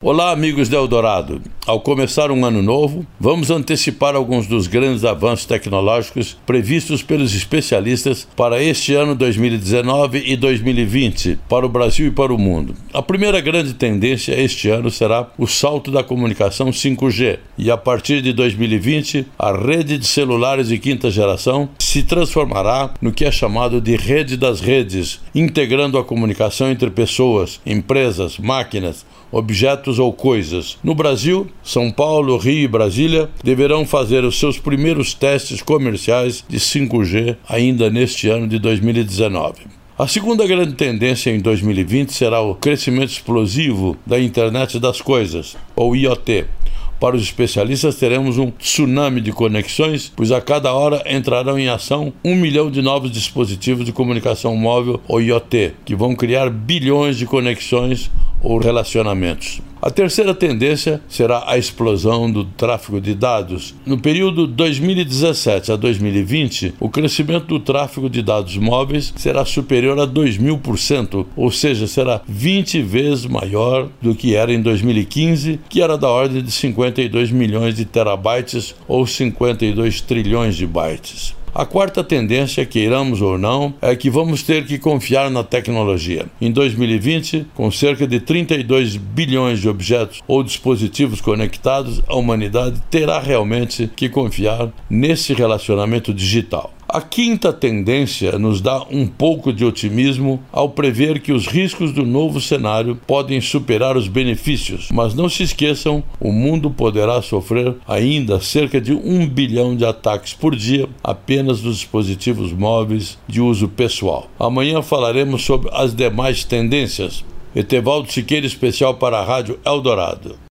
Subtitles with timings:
[0.00, 1.42] Olá, amigos de Eldorado.
[1.68, 8.26] Ao começar um ano novo, vamos antecipar alguns dos grandes avanços tecnológicos previstos pelos especialistas
[8.34, 12.74] para este ano 2019 e 2020, para o Brasil e para o mundo.
[12.90, 18.22] A primeira grande tendência este ano será o salto da comunicação 5G, e a partir
[18.22, 23.78] de 2020, a rede de celulares de quinta geração se transformará no que é chamado
[23.78, 30.78] de rede das redes, integrando a comunicação entre pessoas, empresas, máquinas, objetos ou coisas.
[30.82, 36.58] No Brasil, São Paulo, Rio e Brasília deverão fazer os seus primeiros testes comerciais de
[36.58, 39.78] 5G ainda neste ano de 2019.
[39.98, 45.96] A segunda grande tendência em 2020 será o crescimento explosivo da internet das coisas, ou
[45.96, 46.46] IoT.
[47.00, 52.12] Para os especialistas, teremos um tsunami de conexões, pois a cada hora entrarão em ação
[52.24, 57.24] um milhão de novos dispositivos de comunicação móvel, ou IoT, que vão criar bilhões de
[57.24, 58.10] conexões
[58.42, 59.60] ou relacionamentos.
[59.80, 63.76] A terceira tendência será a explosão do tráfego de dados.
[63.86, 70.06] No período 2017 a 2020, o crescimento do tráfego de dados móveis será superior a
[70.06, 76.08] 2.000%, ou seja, será 20 vezes maior do que era em 2015, que era da
[76.08, 81.37] ordem de 52 milhões de terabytes ou 52 trilhões de bytes.
[81.54, 86.26] A quarta tendência, queiramos ou não, é que vamos ter que confiar na tecnologia.
[86.40, 93.18] Em 2020, com cerca de 32 bilhões de objetos ou dispositivos conectados, a humanidade terá
[93.18, 96.72] realmente que confiar nesse relacionamento digital.
[96.90, 102.02] A quinta tendência nos dá um pouco de otimismo ao prever que os riscos do
[102.02, 108.40] novo cenário podem superar os benefícios, mas não se esqueçam: o mundo poderá sofrer ainda
[108.40, 114.30] cerca de um bilhão de ataques por dia apenas dos dispositivos móveis de uso pessoal.
[114.40, 117.22] Amanhã falaremos sobre as demais tendências.
[117.54, 120.38] Etevaldo Siqueira, especial para a Rádio Eldorado.